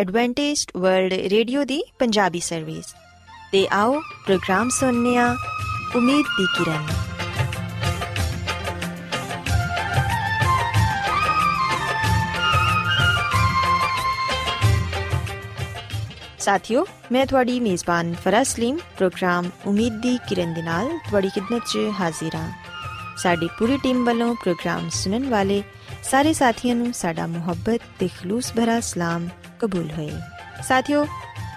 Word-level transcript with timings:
Adventist 0.00 0.70
world 0.76 1.12
radio 1.12 1.64
ਦੀ 1.64 1.82
Punjabi 1.98 2.40
service 2.40 2.84
ਤੇ 3.52 3.68
ਆਓ 3.72 4.00
ਪ੍ਰੋਗਰਾਮ 4.26 4.68
ਸੁਣਨੇ 4.68 5.16
ਆ 5.16 5.36
ਉਮੀਦ 5.96 6.26
ਦੀ 6.38 6.46
ਕਿਰਨ। 6.58 6.86
ਸਾਥਿਓ, 16.38 16.86
ਮੈਂ 17.12 17.26
ਤੁਹਾਡੀ 17.26 17.60
ਮੇਜ਼ਬਾਨ 17.60 18.14
ਫਰਾਜ਼ 18.24 18.48
ਸਲੀਮ, 18.48 18.78
ਪ੍ਰੋਗਰਾਮ 18.96 19.50
ਉਮੀਦ 19.66 20.00
ਦੀ 20.00 20.18
ਕਿਰਨ 20.28 20.54
ਦੇ 20.54 20.62
ਨਾਲ 20.62 20.98
ਤੁਹਾਡੀ 21.08 21.28
ਖidmat 21.28 21.60
'ਚ 21.66 21.78
ਹਾਜ਼ਰ 22.00 22.34
ਹਾਂ। 22.34 22.52
ਸਾਡੀ 23.18 23.48
ਪੂਰੀ 23.58 23.76
ਟੀਮ 23.76 24.04
ਵੱਲੋਂ 24.04 24.34
ਪ੍ਰੋਗਰਾਮ 24.34 24.88
ਸੁਣਨ 24.88 25.30
ਵਾਲੇ 25.30 25.62
ਸਾਰੇ 26.10 26.32
ਸਾਥੀਆਂ 26.32 26.74
ਨੂੰ 26.76 26.92
ਸਾਡਾ 26.92 27.26
ਮੁਹੱਬਤ 27.26 27.80
ਤੇ 27.98 28.06
ਖਲੂਸ 28.10 28.52
ਭਰਾ 28.52 28.78
ਸਲਾਮ 28.80 29.28
ਕਬੂਲ 29.60 29.90
ਹੋਏ 29.90 30.10
ਸਾਥਿਓ 30.68 31.04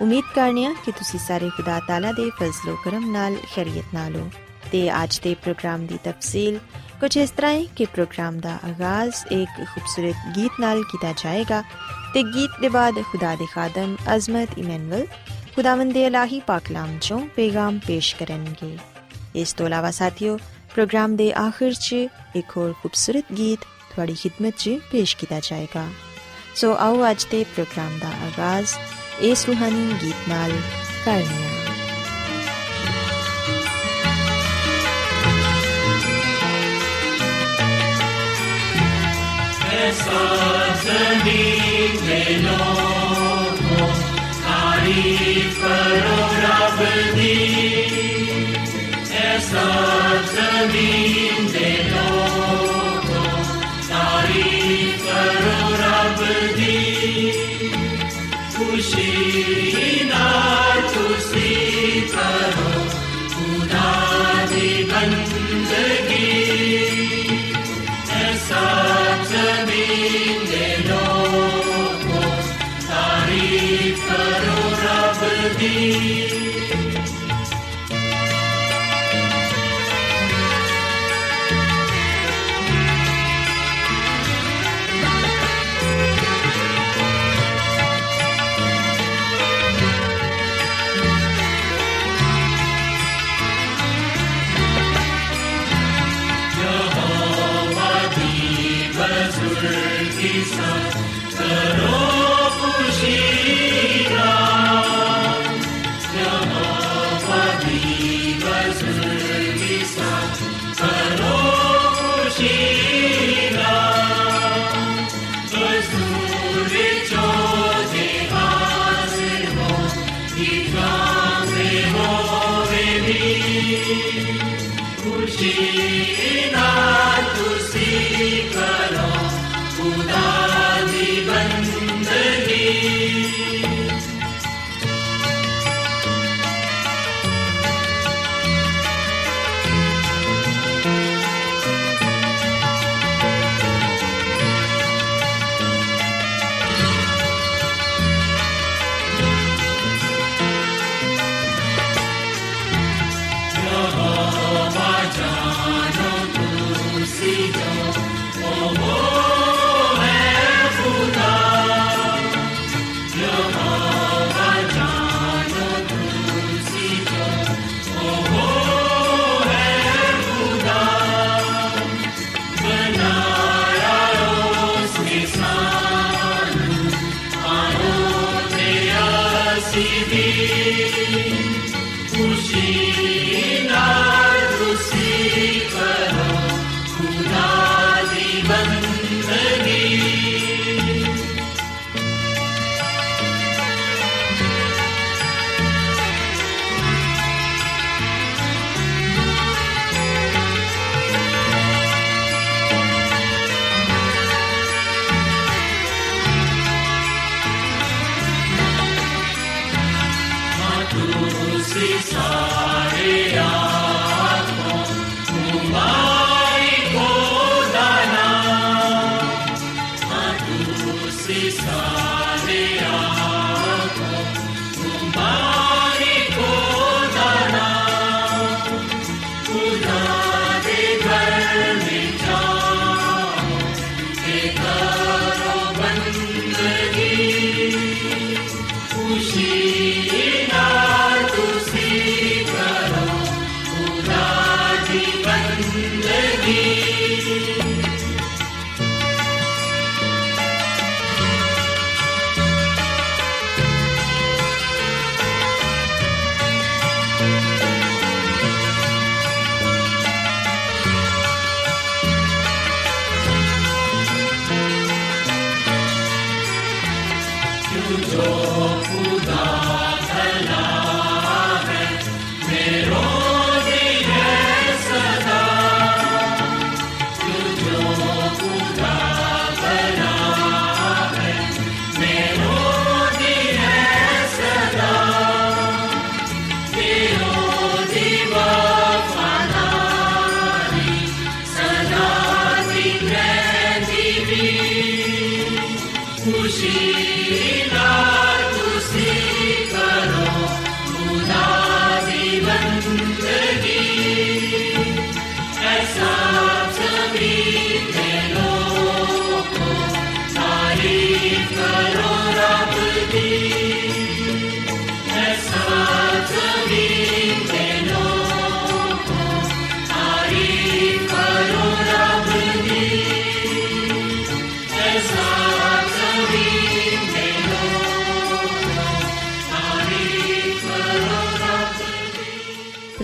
ਉਮੀਦ 0.02 0.24
ਕਰਨੀਆ 0.36 0.74
ਕਿ 0.86 0.92
ਤੁਸੀਂ 0.92 1.20
ਸਾਰੇ 1.20 1.50
ਖੁਦਾ 1.50 1.80
ਤਾਲਾ 1.88 2.12
ਦੇ 2.12 2.30
ਫਜ਼ਲੋ 2.40 2.76
ਕਰਮ 2.84 3.10
ਨਾਲ 3.12 3.38
ਖੈਰੀਅਤ 3.56 3.94
ਨਾਲ 3.94 4.16
ਹੋ 4.16 4.30
ਤੇ 4.72 4.84
ਅੱਜ 4.94 5.20
ਦੇ 5.20 5.34
ਪ੍ਰੋਗਰਾਮ 5.36 5.86
ਦੀ 5.86 5.98
ਤਫਸੀਲ 6.04 6.60
ਕੁਝ 7.00 7.18
ਇਸ 7.18 7.32
ਤਰ੍ਹਾਂ 7.32 7.54
ਹੈ 7.54 7.64
ਕਿ 7.76 7.86
ਪ੍ਰੋਗਰਾਮ 7.88 8.40
ਦਾ 8.40 8.58
ਆਗਾਜ਼ 8.66 9.26
ਇੱਕ 9.32 9.64
ਖੂਬਸੂਰਤ 9.66 10.32
ਗੀਤ 10.38 10.60
ਨਾਲ 10.60 10.84
ਕੀਤਾ 10.84 11.14
ਜਾਏਗਾ 11.24 11.64
ਤੇ 12.14 12.24
ਗੀਤ 12.26 12.62
ਦੇ 12.62 12.70
ਬਾਅਦ 12.70 13.02
ਖੁਦਾ 13.04 13.36
ਦੇ 13.36 13.46
ਖਾਦਮ 13.54 13.96
ਅਜ਼ਮਤ 14.16 14.58
ਇਮਨੁਅਲ 14.58 15.06
ਖੁਦਾਵੰਦ 15.56 15.94
ਦੇ 15.94 16.06
ਇਲਾਹੀ 16.06 16.40
ਪਾਕਲਾਮ 16.48 16.98
ਚੋਂ 17.00 17.20
ਪੈਗਾਮ 17.36 17.80
ਪੇਸ਼ 17.88 18.16
ਕਰਨਗੇ 18.16 18.78
ਇਸ 19.36 19.54
ਤੋਂ 19.54 19.68
ਇਲਾਵਾ 19.68 19.92
ਸਾਥਿਓ 19.94 20.38
ਪ੍ਰੋਗਰਾਮ 20.74 21.16
ਦੇ 21.16 21.32
ਆਖਿਰ 21.40 21.74
'ਚ 21.74 22.08
ਇੱਕ 22.36 22.58
ਹੋਰ 22.58 22.74
ਖੂਬਸੂਰਤ 22.74 23.34
ਗੀਤ 23.38 23.66
ਤੁਹਾਡੀ 23.93 24.15
ਖidmat 24.15 24.53
'ਚ 24.57 24.79
ਪੇਸ਼ 24.91 25.17
ਕੀਤਾ 25.17 25.41
ਜਾਏਗਾ 25.41 25.89
ਸੋ 26.55 26.75
ਆਓ 26.81 27.11
ਅੱਜ 27.11 27.27
ਦੇ 27.31 27.45
ਪ੍ਰੋਗਰਾਮ 27.45 27.99
ਦਾ 27.99 28.13
ਆਗਾਜ਼ 28.27 28.75
ਇਸ 29.23 29.47
ਰੂਹਾਨੀ 29.47 29.95
ਗੀਤ 30.03 30.29
ਨਾਲ 30.29 30.53
ਕਰਨੇ 31.05 31.45
ਆ 31.45 31.59
ऐसा 39.81 40.23
जमीन 40.81 41.93
में 42.03 42.43
लोगों 42.43 43.87
तारीफ 44.39 45.61
करो 45.61 46.19
रब 46.37 46.83
दी 47.15 47.37
ऐसा 49.23 49.67
जमीन 50.33 51.51
में 51.53 51.91
लोगों 51.91 52.72
ਕਰੋ 55.24 55.76
ਰੱਬ 55.76 56.22
ਦੀ 56.56 57.32
ਖੁਸ਼ੀ 58.56 60.00
ਨਾਲ 60.06 60.82
ਤੁਸੀਂ 60.94 62.02
ਕਰੋ 62.08 62.84
ਖੁਦਾ 63.30 63.92
ਦੀ 64.46 64.84
ਬੰਦਗੀ 64.84 66.28
ਐਸਾ 68.20 68.66
ਜ਼ਮੀਨ 69.30 70.46
ਦੇ 70.52 70.76
ਲੋਕੋ 70.88 72.22
ਤਾਰੀਫ 72.88 74.06
ਕਰੋ 74.08 74.70
ਰੱਬ 74.84 75.28
ਦੀ 75.60 76.33
Yeah. 297.24 297.63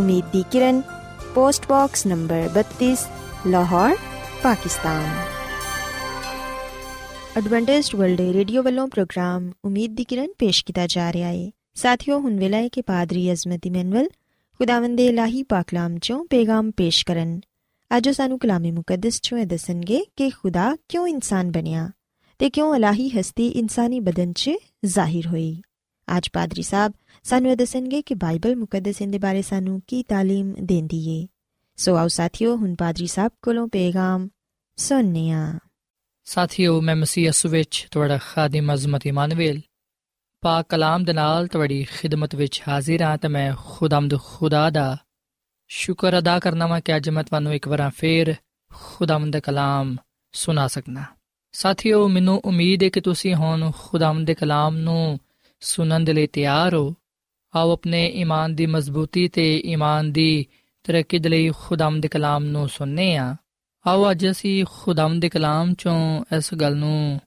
ਉਮੀਦ 0.00 0.24
ਦੀ 0.32 0.42
ਕਿਰਨ 0.52 0.80
post 1.34 1.66
box 1.68 2.06
number 2.06 2.48
32 2.54 2.94
Lahore 3.46 3.96
Pakistan 4.42 5.04
Adventist 7.38 7.94
world 7.94 8.20
radio 8.34 8.62
ਵੱਲੋਂ 8.62 8.86
ਪ੍ਰੋਗਰਾਮ 8.88 9.50
ਉਮੀਦ 9.64 9.94
ਦੀ 9.94 10.04
ਕਿਰਨ 10.04 10.32
ਪੇਸ਼ 10.38 10.64
ਕੀਤਾ 10.64 10.86
ਜਾ 10.86 11.12
ਰਿਹਾ 11.12 11.28
ਹੈ 11.28 11.50
ਸਾਥਿਓ 11.74 12.18
ਹੁਣ 12.18 12.38
ਵੇਲਾ 12.38 12.56
ਹੈ 12.56 12.68
ਕਿ 12.68 12.82
ਪਾਦਰੀ 12.82 13.32
ਅਜ਼ਮਤ 13.32 13.66
ਇਮਨੁਅਲ 13.66 14.08
ਖੁਦਾਵੰਦ 14.60 14.96
ਦੇ 14.96 15.06
ਇਲਾਹੀ 15.06 15.42
ਪਾਕਲਾਮ 15.42 15.98
ਚੋਂ 15.98 16.24
ਪੇਗਾਮ 16.24 16.70
ਪੇਸ਼ 16.70 17.04
ਕਰਨ 17.06 17.40
ਅੱਜ 17.90 18.08
ਉਹ 18.08 18.14
ਸਾਨੂੰ 18.14 18.38
ਕਲਾਮੇ 18.38 18.70
ਮੁਕੱਦਸ 18.70 19.20
ਚੋਂ 19.22 19.38
ਇਹ 19.38 19.46
ਦੱਸਣਗੇ 19.46 20.04
ਕਿ 20.16 20.30
ਖੁਦਾ 20.30 20.76
ਕਿਉਂ 20.88 21.06
ਇਨਸਾਨ 21.06 21.50
ਬਣਿਆ 21.50 21.90
ਤੇ 22.40 22.50
ਕਿਉਂ 22.50 22.74
ਇਲਾਹੀ 22.76 23.08
ਹਸਤੀ 23.08 23.48
ਇਨਸਾਨੀ 23.48 24.00
ਬਦਨ 24.00 24.32
'ਚ 24.32 24.50
ਜ਼ਾਹਿਰ 24.84 25.26
ਹੋਈ 25.26 25.60
ਅੱਜ 26.08 26.28
ਪਾਦਰੀ 26.32 26.62
ਸਾਹਿਬ 26.62 26.92
ਸਾਨੂੰ 27.23 27.51
ਇਹ 27.51 27.57
ਦੱਸਣਗੇ 27.57 28.01
ਕਿ 28.01 28.15
ਬਾਈਬਲ 28.15 28.55
ਮੁਕੱਦਸ 28.55 29.01
ਦੇ 29.01 29.17
ਬਾਰੇ 29.17 29.41
ਸਾਨੂੰ 29.41 29.81
ਕੀ 29.87 30.03
تعلیم 30.13 30.65
ਦਿੰਦੀ 30.65 31.21
ਏ 31.21 31.27
ਸੋ 31.77 31.95
ਆਓ 31.95 32.07
ਸਾਥੀਓ 32.07 32.55
ਹੁਣ 32.55 32.75
ਪਾਦਰੀ 32.75 33.07
ਸਾਹਿਬ 33.07 33.31
ਕੋਲੋਂ 33.41 33.67
ਪੈਗਾਮ 33.67 34.29
ਸੁਣਨੇ 34.77 35.31
ਆ 35.31 35.59
ਸਾਥੀਓ 36.25 36.81
ਮੈਂ 36.81 36.95
ਮਸੀਹ 36.95 37.25
ਯਸੂ 37.25 37.49
ਵਿੱਚ 37.49 37.87
ਤੁਹਾਡਾ 37.91 38.17
ਖਾਦਮ 38.17 38.73
ਅਜ਼ਮਤ 38.73 39.05
ਇਮਾਨੁਅਲ 39.07 39.61
ਪਾਕ 40.41 40.65
ਕਲਾਮ 40.69 41.03
ਦੇ 41.03 41.13
ਨਾਲ 41.13 41.47
ਤੁਹਾਡੀ 41.47 41.83
ਖਿਦਮਤ 41.83 42.35
ਵਿੱਚ 42.35 42.61
ਹਾਜ਼ਰ 42.67 43.03
ਹਾਂ 43.03 43.17
ਤੇ 43.17 43.27
ਮੈਂ 43.27 43.53
ਖੁਦਾਮਦ 43.55 44.17
ਖੁਦਾ 44.23 44.69
ਦਾ 44.69 44.97
ਸ਼ੁਕਰ 45.67 46.19
ਅਦਾ 46.19 46.39
ਕਰਨਾ 46.39 46.67
ਮੈਂ 46.67 46.81
ਕਿ 46.81 46.95
ਅੱਜ 46.95 47.09
ਮੈਂ 47.09 47.23
ਤੁਹਾਨੂੰ 47.23 47.53
ਇੱਕ 47.53 47.67
ਵਾਰ 47.67 47.89
ਫੇਰ 47.89 48.35
ਖੁਦਾਮਦ 48.73 49.31
ਦਾ 49.31 49.39
ਕਲਾਮ 49.39 49.97
ਸੁਣਾ 50.31 50.67
ਸਕਣਾ 50.67 51.05
ਸਾਥੀਓ 51.51 52.07
ਮੈਨੂੰ 52.07 52.41
ਉਮੀਦ 52.45 52.83
ਹੈ 52.83 52.89
ਕਿ 52.89 53.01
ਤੁਸੀਂ 53.01 53.35
ਹੁਣ 53.35 53.71
ਖੁਦਾਮਦ 53.77 54.27
ਦੇ 54.27 54.33
ਕਲਾਮ 54.33 54.77
ਨੂੰ 54.77 55.19
ਸੁਣਨ 55.61 56.05
ਦੇ 56.05 56.13
ਲਈ 56.13 56.27
ਤਿਆਰ 56.27 56.75
ਹੋ 56.75 56.93
ਆਓ 57.53 57.71
ਆਪਣੇ 57.71 58.05
ਈਮਾਨ 58.15 58.55
ਦੀ 58.55 58.65
ਮਜ਼ਬੂਤੀ 58.65 59.27
ਤੇ 59.27 59.61
ਈਮਾਨ 59.65 60.11
ਦੀ 60.11 60.45
ਤਰੱਕੀ 60.83 61.19
ਦੇ 61.19 61.29
ਲਈ 61.29 61.51
ਖੁਦਾਮਦ 61.59 62.01
ਦੇ 62.01 62.07
ਕਲਾਮ 62.07 62.43
ਨੂੰ 62.43 62.67
ਸੁਣਨੇ 62.69 63.15
ਆ 63.17 63.35
ਆਓ 63.85 64.11
ਅੱਜ 64.11 64.27
ਅਸੀਂ 64.31 64.65
ਖੁਦਾਮਦ 64.69 65.21
ਦੇ 65.21 65.29
ਕਲਾਮ 65.29 65.73
ਚੋਂ 65.73 66.23
ਇਸ 66.37 66.53
ਗੱਲ 66.53 66.75
ਨੂੰ 66.75 67.19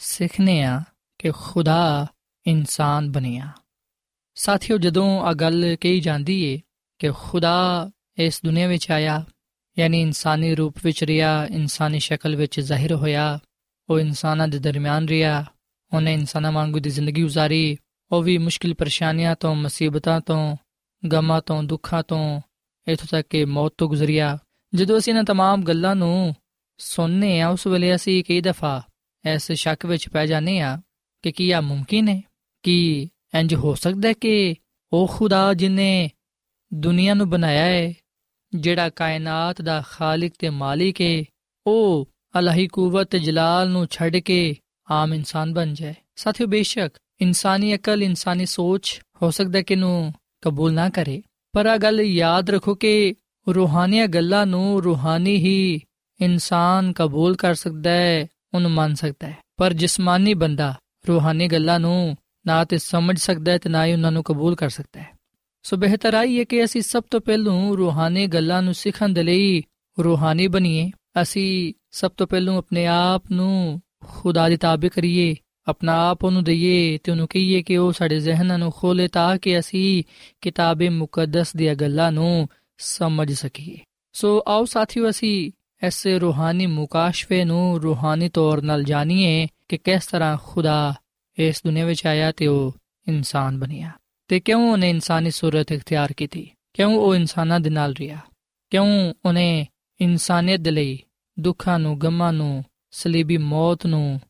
ਸਿੱਖਨੇ 0.00 0.62
ਆ 0.62 0.82
ਕਿ 1.18 1.30
ਖੁਦਾ 1.30 2.06
ਇਨਸਾਨ 2.46 3.10
ਬਣਿਆ 3.12 3.52
ਸਾਥੀਓ 4.34 4.78
ਜਦੋਂ 4.78 5.22
ਆ 5.22 5.32
ਗੱਲ 5.32 5.76
ਕਹੀ 5.80 6.00
ਜਾਂਦੀ 6.00 6.42
ਏ 6.44 6.60
ਕਿ 6.98 7.10
ਖੁਦਾ 7.10 7.90
ਇਸ 8.18 8.40
ਦੁਨੀਆ 8.44 8.68
ਵਿੱਚ 8.68 8.90
ਆਇਆ 8.90 9.24
ਯਾਨੀ 9.78 10.00
ਇਨਸਾਨੀ 10.00 10.54
ਰੂਪ 10.54 10.74
ਵਿੱਚ 10.84 11.04
ਰਿਹਾ 11.04 11.46
ਇਨਸਾਨੀ 11.46 11.98
ਸ਼ਕਲ 11.98 12.36
ਵਿੱਚ 12.36 12.60
ਜ਼ਾਹਿਰ 12.60 12.94
ਹੋਇਆ 12.94 13.38
ਉਹ 13.88 14.00
ਇਨਸਾਨਾਂ 14.00 14.48
ਦੇ 14.48 14.58
ਦਰਮਿਆਨ 14.58 15.08
ਰਿਹਾ 15.08 15.44
ਉਹਨੇ 15.92 16.12
ਇਨਸਾਨਾਂ 16.12 16.52
ਵਾਂਗੂ 16.52 16.78
ਦੀ 16.78 16.90
ਜ਼ਿੰਦਗੀ 16.90 17.24
گزارੀ 17.24 17.76
ਉਹ 18.12 18.22
ਵੀ 18.22 18.38
ਮੁਸ਼ਕਿਲ 18.38 18.74
ਪਰੇਸ਼ਾਨੀਆਂ 18.74 19.36
ਤੋਂ 19.36 19.54
ਮੁਸੀਬਤਾਂ 19.54 20.20
ਤੋਂ 20.20 20.56
ਗਮਾਂ 21.02 21.40
ਤੋਂ 21.40 21.62
ਦੁੱਖਾਂ 21.62 22.02
ਤੋਂ 22.02 22.40
ਇਥੋਂ 22.86 23.06
ਤੱਕ 23.10 23.26
ਕਿ 23.30 23.44
ਮੌਤ 23.44 23.72
ਤੋਂ 23.78 23.88
ਗੁਜ਼ਰਿਆ 23.88 24.38
ਜਦੋਂ 24.74 24.98
ਅਸੀਂ 24.98 25.12
ਇਹਨਾਂ 25.12 25.24
तमाम 25.24 25.64
ਗੱਲਾਂ 25.64 25.96
ਨੂੰ 25.96 26.34
ਸੁਣਨੇ 26.78 27.40
ਆ 27.40 27.48
ਉਸ 27.48 27.66
ਵੇਲੇ 27.66 27.94
ਅਸੀਂ 27.94 28.24
ਕਈ 28.24 28.40
ਦਫਾ 28.40 28.82
ਇਸ 29.24 29.52
ਸ਼ੱਕ 29.52 29.86
ਵਿੱਚ 29.86 30.08
ਪੈ 30.08 30.26
ਜਾਂਦੇ 30.26 30.60
ਆ 30.60 30.80
ਕਿ 31.22 31.32
ਕੀ 31.32 31.48
ਇਹ 31.50 31.60
ਮੁਮਕਿਨ 31.60 32.08
ਹੈ 32.08 32.20
ਕਿ 32.62 33.08
ਇੰਜ 33.34 33.54
ਹੋ 33.54 33.74
ਸਕਦਾ 33.74 34.08
ਹੈ 34.08 34.12
ਕਿ 34.12 34.54
ਉਹ 34.92 35.08
ਖੁਦਾ 35.08 35.54
ਜਿਨੇ 35.54 36.10
ਦੁਨੀਆ 36.74 37.14
ਨੂੰ 37.14 37.28
ਬਣਾਇਆ 37.30 37.64
ਹੈ 37.64 37.94
ਜਿਹੜਾ 38.52 38.88
ਕਾਇਨਾਤ 38.88 39.62
ਦਾ 39.62 39.82
ਖਾਲਕ 39.90 40.32
ਤੇ 40.38 40.50
ਮਾਲਿਕ 40.50 41.00
ਹੈ 41.00 41.24
ਉਹ 41.66 42.06
ਅਲਾਹੀ 42.38 42.66
ਕੂਵਤ 42.68 43.08
ਤੇ 43.10 43.18
ਜਲਾਲ 43.18 43.70
ਨੂੰ 43.70 43.86
ਛੱਡ 43.90 44.16
ਕੇ 44.16 44.56
ਆਮ 44.90 45.14
ਇਨਸਾਨ 45.14 45.52
ਬਣ 45.54 45.74
ਜਾਏ 45.74 45.94
ਸਾਥੀਓ 46.16 46.46
ਬੇਸ਼ੱਕ 46.46 46.98
ਇਨਸਾਨੀ 47.23 47.75
ਅਕਲ, 47.75 48.03
ਇਨਸਾਨੀ 48.03 48.45
ਸੋਚ 48.45 49.01
ਹੋ 49.21 49.31
ਸਕਦਾ 49.31 49.61
ਕਿ 49.61 49.75
ਨੂੰ 49.75 50.13
ਕਬੂਲ 50.41 50.73
ਨਾ 50.73 50.89
ਕਰੇ। 50.89 51.21
ਪਰ 51.51 51.65
ਆ 51.65 51.77
ਗੱਲ 51.77 52.01
ਯਾਦ 52.01 52.49
ਰੱਖੋ 52.49 52.75
ਕਿ 52.75 53.15
ਰੂਹਾਨੀਆਂ 53.49 54.07
ਗੱਲਾਂ 54.07 54.45
ਨੂੰ 54.45 54.83
ਰੂਹਾਨੀ 54.83 55.35
ਹੀ 55.35 55.79
ਇਨਸਾਨ 56.21 56.93
ਕਬੂਲ 56.93 57.35
ਕਰ 57.35 57.55
ਸਕਦਾ 57.55 57.91
ਹੈ, 57.91 58.27
ਉਹਨੂੰ 58.53 58.71
ਮੰਨ 58.71 58.95
ਸਕਦਾ 58.95 59.27
ਹੈ। 59.27 59.37
ਪਰ 59.57 59.73
ਜਿਸਮਾਨੀ 59.73 60.33
ਬੰਦਾ 60.33 60.79
ਰੂਹਾਨੀ 61.07 61.47
ਗੱਲਾਂ 61.47 61.79
ਨੂੰ 61.79 62.17
ਨਾ 62.47 62.65
ਤੇ 62.65 62.77
ਸਮਝ 62.77 63.19
ਸਕਦਾ 63.19 63.51
ਹੈ 63.51 63.57
ਤੇ 63.57 63.69
ਨਾ 63.69 63.85
ਹੀ 63.85 63.93
ਉਹਨਾਂ 63.93 64.11
ਨੂੰ 64.11 64.23
ਕਬੂਲ 64.23 64.55
ਕਰ 64.55 64.69
ਸਕਦਾ 64.69 65.01
ਹੈ। 65.01 65.09
ਸੋ 65.63 65.77
ਬਿਹਤਰ 65.77 66.13
ਆਈ 66.13 66.39
ਹੈ 66.39 66.43
ਕਿ 66.43 66.63
ਅਸੀਂ 66.63 66.81
ਸਭ 66.81 67.03
ਤੋਂ 67.11 67.21
ਪਹਿਲਾਂ 67.21 67.71
ਰੂਹਾਨੀ 67.71 68.27
ਗੱਲਾਂ 68.27 68.61
ਨੂੰ 68.61 68.73
ਸਿੱਖਣ 68.73 69.09
ਦੇ 69.09 69.23
ਲਈ 69.23 69.63
ਰੂਹਾਨੀ 70.03 70.47
ਬਣੀਏ। 70.47 70.91
ਅਸੀਂ 71.21 71.73
ਸਭ 71.91 72.11
ਤੋਂ 72.11 72.27
ਪਹਿਲਾਂ 72.27 72.57
ਆਪਣੇ 72.57 72.85
ਆਪ 72.85 73.23
ਨੂੰ 73.31 73.81
ਖੁਦਾ 74.07 74.49
ਦੇ 74.49 74.57
ਤਾਬੇ 74.57 74.89
ਕਰੀਏ। 74.89 75.35
ਆਪਣਾ 75.67 76.09
ਆਪ 76.09 76.23
ਉਹਨੂੰ 76.23 76.43
ਦਈਏ 76.43 76.97
ਤੇ 76.97 77.11
ਉਹਨੂੰ 77.11 77.27
ਕਹੀਏ 77.27 77.61
ਕਿ 77.61 77.77
ਉਹ 77.77 77.91
ਸਾਡੇ 77.91 78.19
ਜ਼ਿਹਨਾਂ 78.19 78.59
ਨੂੰ 78.59 78.71
ਖੋਲੇ 78.71 79.07
ਤਾਂ 79.07 79.37
ਕਿ 79.37 79.59
ਅਸੀਂ 79.59 80.03
ਕਿਤਾਬੇ 80.41 80.89
ਮੁਕੱਦਸ 80.89 81.55
ਦੀਆਂ 81.55 81.75
ਗੱਲਾਂ 81.75 82.11
ਨੂੰ 82.11 82.49
ਸਮਝ 82.77 83.33
ਸਕੀਏ। 83.33 83.77
ਸੋ 84.13 84.43
ਆਓ 84.47 84.65
ਸਾਥੀਓ, 84.65 85.09
ਅਸੀਂ 85.09 85.51
ਇਸ 85.87 86.07
ਰੂਹਾਨੀ 86.07 86.65
ਮੁਕਾਸ਼ਫੇ 86.65 87.45
ਨੂੰ 87.45 87.81
ਰੂਹਾਨੀ 87.81 88.29
ਤੌਰ 88.29 88.61
ਨਾਲ 88.61 88.83
ਜਾਣੀਏ 88.83 89.47
ਕਿ 89.69 89.77
ਕਿਸ 89.77 90.07
ਤਰ੍ਹਾਂ 90.07 90.37
ਖੁਦਾ 90.43 90.93
ਇਸ 91.39 91.61
ਦੁਨੀਆਂ 91.65 91.85
ਵਿੱਚ 91.85 92.05
ਆਇਆ 92.05 92.31
ਤੇ 92.31 92.47
ਉਹ 92.47 92.75
ਇਨਸਾਨ 93.07 93.59
ਬਣਿਆ। 93.59 93.91
ਤੇ 94.27 94.39
ਕਿਉਂ 94.39 94.71
ਉਹਨੇ 94.71 94.89
ਇਨਸਾਨੀ 94.89 95.31
ਸੂਰਤ 95.31 95.71
ਇਖਤਿਆਰ 95.71 96.13
ਕੀਤੀ? 96.13 96.49
ਕਿਉਂ 96.73 96.93
ਉਹ 96.93 97.15
ਇਨਸਾਨਾਂ 97.15 97.59
ਦੇ 97.59 97.69
ਨਾਲ 97.69 97.93
ਰਿਹਾ? 97.93 98.17
ਕਿਉਂ 98.69 99.13
ਉਹਨੇ 99.25 99.67
ਇਨਸਾਨੀਅਤ 100.01 100.59
ਦੇ 100.59 100.71
ਲਈ 100.71 100.99
ਦੁੱਖਾਂ 101.39 101.79
ਨੂੰ, 101.79 101.99
ਗਮਾਂ 101.99 102.33
ਨੂੰ, 102.33 102.65
ਸਲੀਬੀ 102.91 103.37
ਮੌਤ 103.37 103.85
ਨੂੰ 103.85 104.21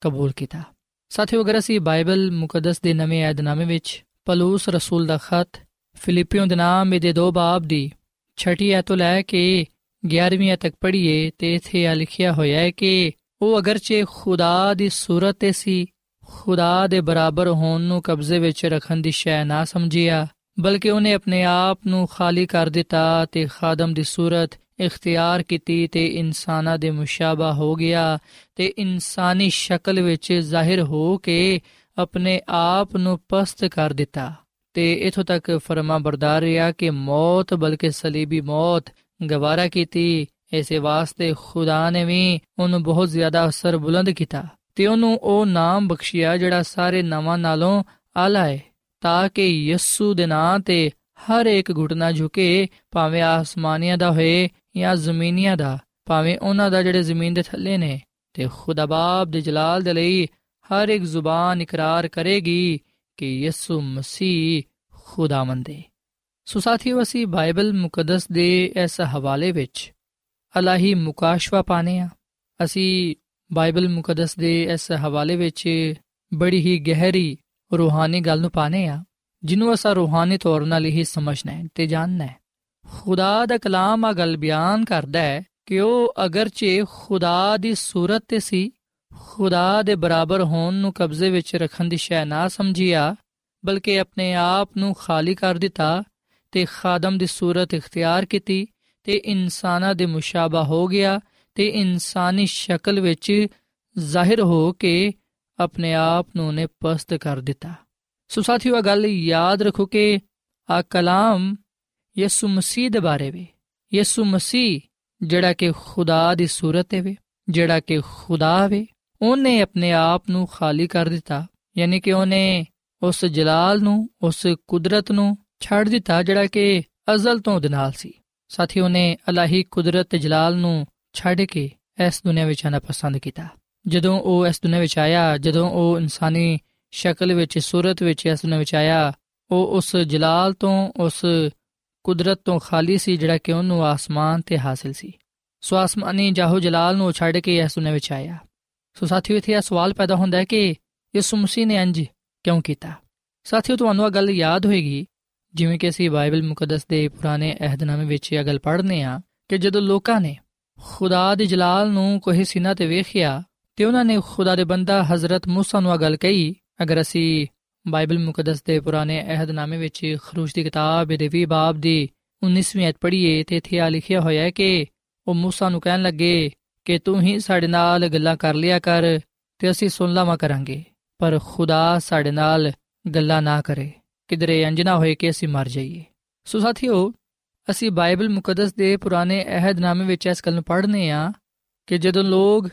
ਕਬੂਲ 0.00 0.32
ਕੀਤਾ? 0.32 0.62
ਸਾਥੀਓ, 1.12 1.42
ਅਗਰ 1.42 1.58
ਅਸੀਂ 1.58 1.80
ਬਾਈਬਲ 1.80 2.30
ਮੁਕੱਦਸ 2.30 2.80
ਦੇ 2.80 2.94
ਨਵੇਂ 2.94 3.24
ਏਧਨਾਮੇ 3.24 3.64
ਵਿੱਚ 3.64 4.04
ਪਲੂਸ 4.24 4.68
ਰਸੂਲ 4.68 5.06
ਦਾ 5.06 5.18
ਖਤ 5.18 5.60
ਫਿਲੀਪੀਓ 5.96 6.46
ਦੇ 6.46 6.56
ਨਾਮ 6.56 6.98
ਦੇ 6.98 7.12
ਦੋ 7.12 7.30
ਬਾਬ 7.32 7.62
ਦੀ 7.62 7.90
ਛਠੀ 8.36 8.70
ਐ 8.70 8.80
ਤੋਂ 8.82 8.96
ਲੈ 8.96 9.22
ਕੇ 9.22 9.42
11ਵੀਂ 10.02 10.56
ਤੱਕ 10.56 10.74
ਪੜ੍ਹੀਏ 10.80 11.30
ਤੇ 11.38 11.54
ਇਥੇ 11.54 11.86
ਆ 11.86 11.94
ਲਿਖਿਆ 11.94 12.32
ਹੋਇਆ 12.32 12.60
ਹੈ 12.60 12.70
ਕਿ 12.70 13.12
ਉਹ 13.42 13.58
ਅਗਰਚੇ 13.58 14.04
ਖੁਦਾ 14.08 14.74
ਦੀ 14.74 14.88
ਸੂਰਤ 14.88 15.36
ਤੇ 15.40 15.52
ਸੀ, 15.52 15.86
ਖੁਦਾ 16.26 16.86
ਦੇ 16.86 17.00
ਬਰਾਬਰ 17.00 17.48
ਹੋਣ 17.48 17.80
ਨੂੰ 17.80 18.02
ਕਬਜ਼ੇ 18.02 18.38
ਵਿੱਚ 18.38 18.66
ਰੱਖਣ 18.66 18.96
ਦੀ 18.96 19.10
ਸ਼ੈ 19.10 19.44
ਨਾ 19.44 19.64
ਸਮਝਿਆ, 19.64 20.26
ਬਲਕਿ 20.60 20.90
ਉਹਨੇ 20.90 21.12
ਆਪਣੇ 21.12 21.44
ਆਪ 21.44 21.78
ਨੂੰ 21.86 22.06
ਖਾਲੀ 22.06 22.46
ਕਰ 22.46 22.70
ਦਿੱਤਾ 22.70 23.26
ਤੇ 23.32 23.46
ਖਾਦਮ 23.46 23.94
ਦੀ 23.94 24.02
ਸੂਰਤ 24.02 24.50
ਇਖਤਿਆਰ 24.82 25.42
ਕੀਤੀ 25.42 25.86
ਤੇ 25.86 26.06
ਇਨਸਾਨਾਂ 26.06 26.78
ਦੇ 26.78 26.90
ਮੁਸ਼ਾਬਾ 26.90 27.52
ਹੋ 27.52 27.74
ਗਿਆ 27.74 28.18
ਤੇ 28.54 28.72
ਇਨਸਾਨੀ 28.78 29.50
ਸ਼ਕਲ 29.50 30.00
ਵਿੱਚ 30.00 30.32
ਜ਼ਾਹਿਰ 30.32 30.82
ਹੋ 30.82 31.18
ਕੇ 31.18 31.60
ਆਪਣੇ 31.98 32.40
ਆਪ 32.48 32.96
ਨੂੰ 32.96 33.18
ਪਸਤ 33.28 33.64
ਕਰ 33.64 33.92
ਦਿੱਤਾ। 33.92 34.32
ਤੇ 34.74 34.92
ਇਥੋਂ 34.92 35.24
ਤੱਕ 35.24 35.60
ਫਰਮਾ 35.64 35.98
ਬਰਦਾਰ 35.98 36.42
ਰਿਹਾ 36.42 36.72
ਕਿ 36.72 36.90
ਮੌਤ, 36.90 37.54
ਬਲਕਿ 37.54 37.90
ਸਲੀਬੀ 37.90 38.40
ਮੌਤ, 38.40 38.84
ਗਵਾਰਾ 39.30 39.68
ਕੀਤੀ। 39.68 40.26
ਇਸੇ 40.52 40.78
ਵਾਸਤੇ 40.78 41.34
ਖੁਦਾ 41.38 41.90
ਨੇ 41.90 42.04
ਵੀ 42.04 42.40
ਉਹਨੂੰ 42.58 42.82
ਬਹੁਤ 42.82 43.08
ਜ਼ਿਆਦਾ 43.08 43.48
ਅਸਰ 43.48 43.76
ਬੁਲੰਦ 43.76 44.10
ਕੀਤਾ 44.10 44.44
ਤੇ 44.74 44.86
ਉਹਨੂੰ 44.86 45.18
ਉਹ 45.22 45.46
ਨਾਮ 45.46 45.88
ਬਖਸ਼ਿਆ 45.88 46.36
ਜਿਹੜਾ 46.36 46.62
ਸਾਰੇ 46.62 47.02
ਨਾਵਾਂ 47.02 47.38
ਨਾਲੋਂ 47.38 47.82
ਆਲਾ 48.16 48.44
ਹੈ, 48.48 48.60
ਤਾਂ 49.00 49.28
ਕਿ 49.28 49.46
ਯਿਸੂ 49.46 50.14
ਦੇ 50.14 50.26
ਨਾਂ 50.26 50.58
ਤੇ 50.58 50.90
ਹਰ 51.22 51.46
ਇੱਕ 51.46 51.70
ਘੁਟਨਾ 51.76 52.12
ਝੁਕੇ, 52.12 52.68
ਭਾਵੇਂ 52.90 53.22
ਆਸਮਾਨੀਆਂ 53.22 53.98
ਦਾ 53.98 54.10
ਹੋਏ 54.10 54.48
ਜਾਂ 54.76 54.96
ਜ਼ਮੀਨੀਆਂ 54.96 55.56
ਦਾ, 55.56 55.78
ਭਾਵੇਂ 56.06 56.38
ਉਹਨਾਂ 56.38 56.70
ਦਾ 56.70 56.82
ਜਿਹੜੇ 56.82 57.02
ਜ਼ਮੀਨ 57.02 57.34
ਦੇ 57.34 57.42
ਥੱਲੇ 57.42 57.76
ਨੇ, 57.76 58.00
ਤੇ 58.32 58.48
ਖੁਦਾ 58.52 58.86
ਬਾਪ 58.86 59.28
ਦੇ 59.28 59.40
ਜਲਾਲ 59.40 59.82
ਦੇ 59.82 59.92
ਲਈ 59.92 60.26
ਹਰ 60.66 60.88
ਇੱਕ 60.88 61.04
ਜ਼ੁਬਾਨ 61.04 61.62
ਇਕਰਾਰ 61.62 62.08
ਕਰੇਗੀ 62.08 62.80
ਕਿ 63.16 63.40
ਯਿਸੂ 63.40 63.80
ਮਸੀਹ 63.80 64.62
ਖੁਦਾਵੰਦ 64.92 65.70
ਹੈ 65.70 65.82
ਸੋ 66.44 66.60
ਸਾਥੀਓ, 66.60 67.02
ਅਸੀਂ 67.02 67.26
ਬਾਈਬਲ 67.26 67.72
ਮੁਕੱਦਸ 67.72 68.28
ਦੇ 68.28 68.72
ਇਸ 68.84 69.00
ਹਵਾਲੇ 69.00 69.52
ਵਿੱਚ 69.52 69.92
ਅਲਾਹੀ 70.58 70.94
ਮੁਕਾਸ਼ਵਾ 70.94 71.62
ਪਾਣੇ 71.62 71.98
ਆ 71.98 72.08
ਅਸੀਂ 72.64 73.16
ਬਾਈਬਲ 73.52 73.88
ਮੁਕੱਦਸ 73.88 74.36
ਦੇ 74.36 74.62
ਇਸ 74.62 74.92
ਹਵਾਲੇ 74.92 75.36
ਵਿੱਚ 75.36 75.94
ਬੜੀ 76.34 76.58
ਹੀ 76.58 76.78
ਗਹਿਰੀ 76.78 77.38
ਰੂਹਾਨੀ 77.78 78.20
ਗੱਲ 78.20 78.40
ਨੂੰ 78.40 78.50
ਪਾਣੇ 78.50 78.86
ਆ 78.86 79.04
ਜਿਹਨੂੰ 79.44 79.74
ਅਸਾਂ 79.74 79.94
ਰੂਹਾਨੀ 79.94 80.38
ਤੌਰ 80.38 80.66
ਨਾਲ 80.66 80.84
ਹੀ 80.84 81.04
ਸਮਝਣਾ 81.04 81.52
ਹੈ 81.52 81.64
ਤੇ 81.74 81.86
ਜਾਣਨਾ 81.86 82.26
ਹੈ। 82.26 82.41
ਖੁਦਾ 82.88 83.46
ਦਾ 83.46 83.58
ਕਲਾਮ 83.58 84.04
ਆ 84.04 84.12
ਗੱਲ 84.12 84.36
ਬਿਆਨ 84.36 84.84
ਕਰਦਾ 84.84 85.18
ਹੈ 85.18 85.42
ਕਿ 85.66 85.80
ਉਹ 85.80 86.14
ਅਗਰਚੇ 86.24 86.84
ਖੁਦਾ 86.90 87.56
ਦੀ 87.56 87.74
ਸੂਰਤ 87.74 88.24
ਤੇ 88.28 88.38
ਸੀ, 88.38 88.72
ਖੁਦਾ 89.16 89.82
ਦੇ 89.82 89.94
ਬਰਾਬਰ 89.94 90.42
ਹੋਣ 90.42 90.74
ਨੂੰ 90.74 90.92
ਕਬਜ਼ੇ 90.92 91.30
ਵਿੱਚ 91.30 91.56
ਰੱਖਣ 91.56 91.84
ਦੀ 91.84 91.96
ਸ਼ੈ 91.96 92.24
ਨਾ 92.24 92.48
ਸਮਝਿਆ, 92.48 93.16
ਬਲਕਿ 93.64 94.00
ਆਪਣੇ 94.00 94.34
ਆਪ 94.34 94.70
ਨੂੰ 94.76 94.94
ਖਾਲੀ 94.94 95.34
ਕਰ 95.34 95.54
ਦਿੱਤਾ 95.54 96.02
ਤੇ 96.52 96.64
ਖਾਦਮ 96.64 97.18
ਦੀ 97.18 97.26
ਸੂਰਤ 97.26 97.74
ਇਖਤਿਆਰ 97.74 98.24
ਕੀਤੀ 98.24 98.66
ਤੇ 99.04 99.16
ਇਨਸਾਨਾਂ 99.16 99.94
ਦੇ 99.94 100.06
ਮੁਸ਼ਾਬਾ 100.06 100.62
ਹੋ 100.62 100.86
ਗਿਆ 100.86 101.20
ਤੇ 101.54 101.66
ਇਨਸਾਨੀ 101.66 102.46
ਸ਼ਕਲ 102.46 103.00
ਵਿੱਚ 103.00 103.46
ਜ਼ਾਹਿਰ 103.98 104.40
ਹੋ 104.40 104.72
ਕੇ 104.72 105.12
ਆਪਣੇ 105.58 105.94
ਆਪ 105.94 106.28
ਨੂੰ 106.36 106.54
ਨੇ 106.54 106.66
ਪਸਤ 106.80 107.14
ਕਰ 107.14 107.40
ਦਿੱਤਾ। 107.40 107.74
ਸੋ 108.28 108.42
ਸਾਥੀਓ 108.42 108.76
ਇਹ 108.76 108.82
ਗੱਲ 108.82 109.06
ਯਾਦ 109.06 109.62
ਰੱਖੋ 109.62 109.86
ਕਿ 109.86 110.18
ਆ 110.70 110.82
ਕਲਾਮ 110.82 111.56
ਯਿਸੂ 112.18 112.48
ਮਸੀਹ 112.48 112.90
ਦੇ 112.90 113.00
ਬਾਰੇ 113.00 113.30
ਵਿੱਚ 113.30 113.50
ਯਿਸੂ 113.94 114.24
ਮਸੀਹ, 114.24 114.80
ਜਿਹੜਾ 115.22 115.52
ਕਿ 115.52 115.72
ਖੁਦਾ 115.72 116.34
ਦੀ 116.34 116.46
ਸੂਰਤ 116.46 116.94
ਹੈ 116.94 117.02
ਵੇ, 117.02 117.16
ਜਿਹੜਾ 117.48 117.80
ਕਿ 117.80 118.00
ਖੁਦਾ 118.00 118.66
ਵੇ, 118.66 118.86
ਉਹਨੇ 119.22 119.60
ਆਪਣੇ 119.60 119.92
ਆਪ 119.92 120.30
ਨੂੰ 120.30 120.46
ਖਾਲੀ 120.46 120.86
ਕਰ 120.86 121.06
ਦਿੱਤਾ। 121.06 121.46
ਯਾਨੀ 121.78 122.00
ਕਿ 122.00 122.12
ਉਹਨੇ 122.12 122.64
ਉਸ 123.02 123.24
ਜਲਾਲ 123.24 123.80
ਨੂੰ, 123.80 124.08
ਉਸ 124.22 124.46
ਕੁਦਰਤ 124.68 125.12
ਨੂੰ 125.12 125.38
ਛੱਡ 125.60 125.88
ਦਿੱਤਾ, 125.88 126.22
ਜਿਹੜਾ 126.22 126.46
ਕਿ 126.46 126.82
ਅਜ਼ਲ 127.14 127.38
ਤੋਂ 127.38 127.54
ਉਹਦੇ 127.54 127.68
ਨਾਲ 127.68 127.92
ਸੀ। 127.92 128.12
ਸਾਥੀਓ 128.48 128.88
ਨੇ 128.88 129.16
ਅਲਾਹੀ 129.28 129.62
ਕੁਦਰਤ 129.62 130.06
ਤੇ 130.10 130.18
ਜਲਾਲ 130.18 130.56
ਨੂੰ 130.56 130.86
ਛੱਡ 131.12 131.42
ਕੇ 131.42 131.70
ਇਸ 132.06 132.22
ਦੁਨੀਆਂ 132.26 132.46
ਵਿੱਚ 132.46 132.66
ਆਣਾ 132.66 132.80
ਪਸੰਦ 132.80 133.16
ਕੀਤਾ। 133.16 133.48
ਜਦੋਂ 133.86 134.20
ਉਹ 134.20 134.46
ਇਸ 134.46 134.60
ਦੁਨੀਆਂ 134.62 134.80
ਵਿੱਚ 134.80 134.98
ਆਇਆ, 134.98 135.38
ਜਦੋਂ 135.38 135.70
ਉਹ 135.70 136.00
ਇਨਸਾਨੀ 136.00 136.58
ਸ਼ਕਲ 136.90 137.34
ਵਿੱਚ, 137.34 137.58
ਸੂਰਤ 137.58 138.02
ਵਿੱਚ 138.02 138.26
ਇਸ 138.26 138.42
ਦੁਨੀਆਂ 138.42 138.58
ਵਿੱਚ 138.58 138.74
ਆਇਆ, 138.74 139.12
ਉਹ 139.50 139.66
ਉਸ 139.66 139.96
ਜਲਾਲ 139.96 140.52
ਤੋਂ, 140.52 140.92
ਉਸ 140.96 141.24
ਕੁਦਰਤ 142.03 142.39
ਤੋਂ 142.45 142.59
ਖਾਲੀ 142.59 142.97
ਸੀ 142.97 143.17
ਜਿਹੜਾ 143.17 143.37
ਕਿ 143.37 143.51
ਉਹਨੂੰ 143.51 143.85
ਆਸਮਾਨ 143.85 144.41
ਤੇ 144.41 144.57
ਹਾਸਿਲ 144.57 144.93
ਸੀ 144.93 145.13
ਸੋ 145.61 145.75
ਆਸਮਾਨੀ 145.75 146.31
ਜਾਹੋ 146.31 146.59
ਜਲਾਲ 146.59 146.97
ਨੂੰ 146.97 147.13
ਛੱਡ 147.13 147.37
ਕੇ 147.37 147.57
ਇਸ 147.57 147.75
ਦੁਨੀਆਂ 147.75 147.93
ਵਿੱਚ 147.93 148.11
ਆਇਆ 148.11 148.37
ਸੋ 148.93 149.05
ਸਾਥੀਓ 149.05 149.37
ਇੱਥੇ 149.37 149.53
ਇਹ 149.53 149.61
ਸਵਾਲ 149.61 149.93
ਪੈਦਾ 149.93 150.15
ਹੁੰਦਾ 150.15 150.37
ਹੈ 150.37 150.43
ਕਿ 150.43 150.75
ਯਿਸੂ 151.15 151.37
ਮਸੀਹ 151.37 151.67
ਨੇ 151.67 151.81
ਇੰਜ 151.81 152.05
ਕਿਉਂ 152.43 152.61
ਕੀਤਾ 152.61 152.93
ਸਾਥੀਓ 153.43 153.75
ਤੁਹਾਨੂੰ 153.75 154.05
ਇਹ 154.05 154.11
ਗੱਲ 154.11 154.29
ਯਾਦ 154.29 154.65
ਹੋਏਗੀ 154.65 155.05
ਜਿਵੇਂ 155.53 155.79
ਕਿ 155.79 155.89
ਅਸੀਂ 155.89 156.09
ਬਾਈਬਲ 156.09 156.43
ਮੁਕੱਦਸ 156.43 156.85
ਦੇ 156.89 157.07
ਪੁਰਾਣੇ 157.07 157.55
ਅਹਿਦਨਾਮੇ 157.61 158.05
ਵਿੱਚ 158.05 158.33
ਇਹ 158.33 158.43
ਗੱਲ 158.43 158.59
ਪੜ੍ਹਨੇ 158.59 159.03
ਆ 159.03 159.21
ਕਿ 159.49 159.57
ਜਦੋਂ 159.57 159.81
ਲੋਕਾਂ 159.81 160.21
ਨੇ 160.21 160.37
ਖੁਦਾ 160.79 161.35
ਦੇ 161.35 161.45
ਜਲਾਲ 161.45 161.91
ਨੂੰ 161.91 162.19
ਕੋਈ 162.19 162.43
ਸੀਨਾ 162.43 162.73
ਤੇ 162.73 162.85
ਵੇਖਿਆ 162.85 163.43
ਤੇ 163.75 163.85
ਉਹਨਾਂ 163.85 164.05
ਨੇ 164.05 164.17
ਖੁਦਾ 164.25 164.55
ਦੇ 164.55 164.63
ਬੰਦਾ 164.63 165.03
ਹਜ਼ਰਤ 165.03 165.47
موسی 165.47 165.81
ਨੂੰ 165.81 165.93
ਇਹ 165.93 165.99
ਗੱਲ 165.99 166.15
ਕਹੀ 166.15 166.55
ਅਗਰ 166.83 167.01
ਅਸੀਂ 167.01 167.47
ਬਾਈਬਲ 167.87 168.19
ਮੁਕੱਦਸ 168.19 168.63
ਦੇ 168.63 168.79
ਪੁਰਾਣੇ 168.79 169.21
ਅਹਿਦਨਾਮੇ 169.21 169.77
ਵਿੱਚ 169.77 170.17
ਖਰੂਜ 170.23 170.51
ਦੀ 170.53 170.63
ਕਿਤਾਬ 170.63 171.07
ਦੇ 171.07 171.29
20 171.35 171.45
ਬਾਬ 171.45 171.77
ਦੀ 171.77 172.09
19ਵੀਂ 172.45 172.89
ਅਧ 172.89 172.95
ਪੜ੍ਹੀਏ 173.01 173.43
ਤੇ 173.43 173.57
ਇੱਥੇ 173.57 173.79
ਆ 173.79 173.89
ਲਿਖਿਆ 173.89 174.21
ਹੋਇਆ 174.21 174.43
ਹੈ 174.43 174.49
ਕਿ 174.49 174.85
ਉਹ 175.27 175.35
موسی 175.35 175.71
ਨੂੰ 175.71 175.81
ਕਹਿਣ 175.81 176.01
ਲੱਗੇ 176.01 176.51
ਕਿ 176.85 176.99
ਤੂੰ 176.99 177.21
ਹੀ 177.21 177.39
ਸਾਡੇ 177.39 177.67
ਨਾਲ 177.67 178.07
ਗੱਲਾਂ 178.09 178.37
ਕਰ 178.37 178.53
ਲਿਆ 178.53 178.79
ਕਰ 178.79 179.19
ਤੇ 179.59 179.71
ਅਸੀਂ 179.71 179.89
ਸੁਣ 179.89 180.13
ਲਾਵਾਂ 180.13 180.37
ਕਰਾਂਗੇ 180.37 180.83
ਪਰ 181.19 181.39
ਖੁਦਾ 181.39 181.99
ਸਾਡੇ 181.99 182.31
ਨਾਲ 182.31 182.71
ਗੱਲਾਂ 183.13 183.41
ਨਾ 183.41 183.61
ਕਰੇ 183.61 183.91
ਕਿਧਰੇ 184.27 184.61
ਇੰਜ 184.61 184.81
ਨਾ 184.81 184.97
ਹੋਏ 184.97 185.15
ਕਿ 185.15 185.29
ਅਸੀਂ 185.29 185.47
ਮਰ 185.47 185.69
ਜਾਈਏ 185.69 186.03
ਸੋ 186.45 186.59
ਸਾਥੀਓ 186.59 187.13
ਅਸੀਂ 187.71 187.91
ਬਾਈਬਲ 187.91 188.29
ਮੁਕੱਦਸ 188.29 188.73
ਦੇ 188.73 188.97
ਪੁਰਾਣੇ 188.97 189.45
ਅਹਿਦਨਾਮੇ 189.47 190.05
ਵਿੱਚ 190.05 190.27
ਇਸ 190.27 190.41
ਗੱਲ 190.45 190.53
ਨੂੰ 190.53 190.63
ਪੜ੍ਹਨੇ 190.63 191.11
ਆ 191.11 191.31
ਕਿ 191.87 191.97
ਜਦੋਂ 191.97 192.23
ਲੋਕ 192.23 192.67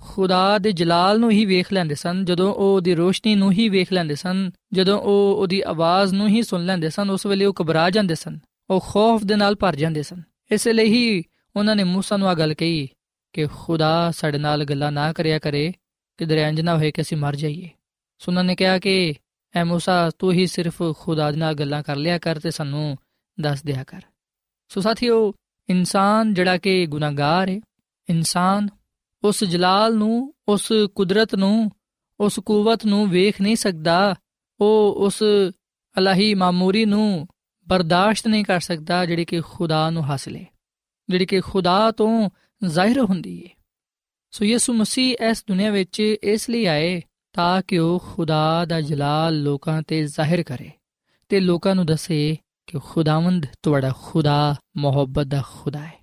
ਖੁਦਾ 0.00 0.58
ਦੇ 0.58 0.72
ਜਲਾਲ 0.72 1.20
ਨੂੰ 1.20 1.30
ਹੀ 1.30 1.44
ਵੇਖ 1.44 1.72
ਲੈਂਦੇ 1.72 1.94
ਸਨ 1.94 2.24
ਜਦੋਂ 2.24 2.54
ਉਹ 2.54 2.74
ਉਹਦੀ 2.74 2.94
ਰੋਸ਼ਨੀ 2.94 3.34
ਨੂੰ 3.34 3.52
ਹੀ 3.52 3.68
ਵੇਖ 3.68 3.92
ਲੈਂਦੇ 3.92 4.14
ਸਨ 4.14 4.50
ਜਦੋਂ 4.72 4.98
ਉਹ 4.98 5.36
ਉਹਦੀ 5.38 5.62
ਆਵਾਜ਼ 5.66 6.14
ਨੂੰ 6.14 6.28
ਹੀ 6.28 6.42
ਸੁਣ 6.42 6.64
ਲੈਂਦੇ 6.64 6.90
ਸਨ 6.90 7.10
ਉਸ 7.10 7.26
ਵੇਲੇ 7.26 7.44
ਉਹ 7.44 7.54
ਘਬਰਾ 7.62 7.90
ਜਾਂਦੇ 7.90 8.14
ਸਨ 8.14 8.38
ਉਹ 8.70 8.80
ਖੌਫ 8.80 9.24
ਦੇ 9.24 9.36
ਨਾਲ 9.36 9.54
ਭਰ 9.54 9.76
ਜਾਂਦੇ 9.76 10.02
ਸਨ 10.02 10.22
ਇਸ 10.52 10.68
ਲਈ 10.68 10.86
ਹੀ 10.86 11.22
ਉਹਨਾਂ 11.56 11.76
ਨੇ 11.76 11.82
موسی 11.82 12.16
ਨੂੰ 12.18 12.28
ਆ 12.28 12.34
ਗੱਲ 12.34 12.54
ਕਹੀ 12.54 12.88
ਕਿ 13.32 13.46
ਖੁਦਾ 13.46 14.10
ਸਾਡੇ 14.10 14.38
ਨਾਲ 14.38 14.64
ਗੱਲਾਂ 14.64 14.92
ਨਾ 14.92 15.12
ਕਰਿਆ 15.12 15.38
ਕਰੇ 15.38 15.72
ਕਿਧਰੇ 16.18 16.42
ਇੰਜ 16.42 16.60
ਨਾ 16.60 16.76
ਹੋਏ 16.76 16.90
ਕਿ 16.90 17.02
ਅਸੀਂ 17.02 17.16
ਮਰ 17.16 17.36
ਜਾਈਏ 17.36 17.68
ਸੋ 18.18 18.32
ਉਹਨਾਂ 18.32 18.44
ਨੇ 18.44 18.56
ਕਿਹਾ 18.56 18.78
ਕਿ 18.78 19.14
ਐ 19.56 19.64
موسی 19.64 20.10
ਤੂੰ 20.18 20.32
ਹੀ 20.32 20.46
ਸਿਰਫ 20.46 20.82
ਖੁਦਾ 20.98 21.30
ਦੇ 21.30 21.36
ਨਾਲ 21.36 21.54
ਗੱਲਾਂ 21.54 21.82
ਕਰ 21.82 21.96
ਲਿਆ 21.96 22.18
ਕਰ 22.18 22.38
ਤੇ 22.38 22.50
ਸਾਨੂੰ 22.50 22.96
ਦੱਸ 23.40 23.62
ਦਿਆ 23.62 23.84
ਕਰ 23.84 24.02
ਸੋ 24.68 24.80
ਸਾਥੀਓ 24.80 25.34
ਇਨਸਾਨ 25.68 26.34
ਜਿਹੜਾ 26.34 26.58
ਕਿ 26.58 26.86
ਗੁਨਾਹਗਾਰ 26.86 27.48
ਹੈ 27.48 27.60
ਇਨਸਾਨ 28.10 28.68
ਉਸ 29.25 29.43
ਜਲਾਲ 29.43 29.95
ਨੂੰ, 29.95 30.33
ਉਸ 30.47 30.71
ਕੁਦਰਤ 30.95 31.35
ਨੂੰ, 31.35 31.71
ਉਸ 32.19 32.39
ਕੂਵਤ 32.39 32.85
ਨੂੰ 32.85 33.09
ਵੇਖ 33.09 33.41
ਨਹੀਂ 33.41 33.55
ਸਕਦਾ, 33.55 34.15
ਉਹ 34.59 34.95
ਉਸ 34.99 35.23
ਅਲਾਹੀ 35.97 36.33
ਮਾਮੂਰੀ 36.33 36.85
ਨੂੰ 36.85 37.27
ਬਰਦਾਸ਼ਤ 37.67 38.27
ਨਹੀਂ 38.27 38.45
ਕਰ 38.45 38.59
ਸਕਦਾ 38.59 39.05
ਜਿਹੜੀ 39.05 39.25
ਕਿ 39.25 39.41
ਖੁਦਾ 39.41 39.89
ਨੂੰ 39.89 40.03
ਹਾਸਲ 40.03 40.35
ਹੈ 40.35 40.45
ਜਿਹੜੀ 41.09 41.25
ਕਿ 41.25 41.41
ਖੁਦਾ 41.41 41.91
ਤੋਂ 41.91 42.29
ਜ਼ਾਹਿਰ 42.67 42.99
ਹੁੰਦੀ 42.99 43.43
ਹੈ 43.43 43.49
ਸੋ 44.31 44.45
ਯਿਸੂ 44.45 44.73
ਮਸੀਹ 44.73 45.15
ਇਸ 45.29 45.43
ਦੁਨੀਆ 45.47 45.71
ਵਿੱਚ 45.71 45.99
ਇਸ 46.23 46.49
ਲਈ 46.49 46.65
ਆਏ 46.65 47.01
ਤਾਂ 47.33 47.61
ਕਿ 47.61 47.77
ਉਹ 47.77 48.03
ਖੁਦਾ 48.13 48.65
ਦਾ 48.65 48.81
ਜਲਾਲ 48.81 49.43
ਲੋਕਾਂ 49.43 49.81
ਤੇ 49.81 50.03
ਜ਼ਾਹਿਰ 50.03 50.43
ਕਰੇ 50.43 50.71
ਤੇ 51.29 51.39
ਲੋਕਾਂ 51.39 51.75
ਨੂੰ 51.75 51.85
ਦੱਸੇ 51.85 52.37
ਕਿ 52.67 52.79
ਖੁਦਾਵੰਦ 52.79 53.45
ਤੁਹਾਡਾ 53.63 53.93
ਖੁਦਾ, 54.03 54.55
ਮੁਹੱਬਤ 54.77 55.27
ਦਾ 55.27 55.43
ਖੁਦਾ 55.53 55.79
ਹੈ 55.79 55.93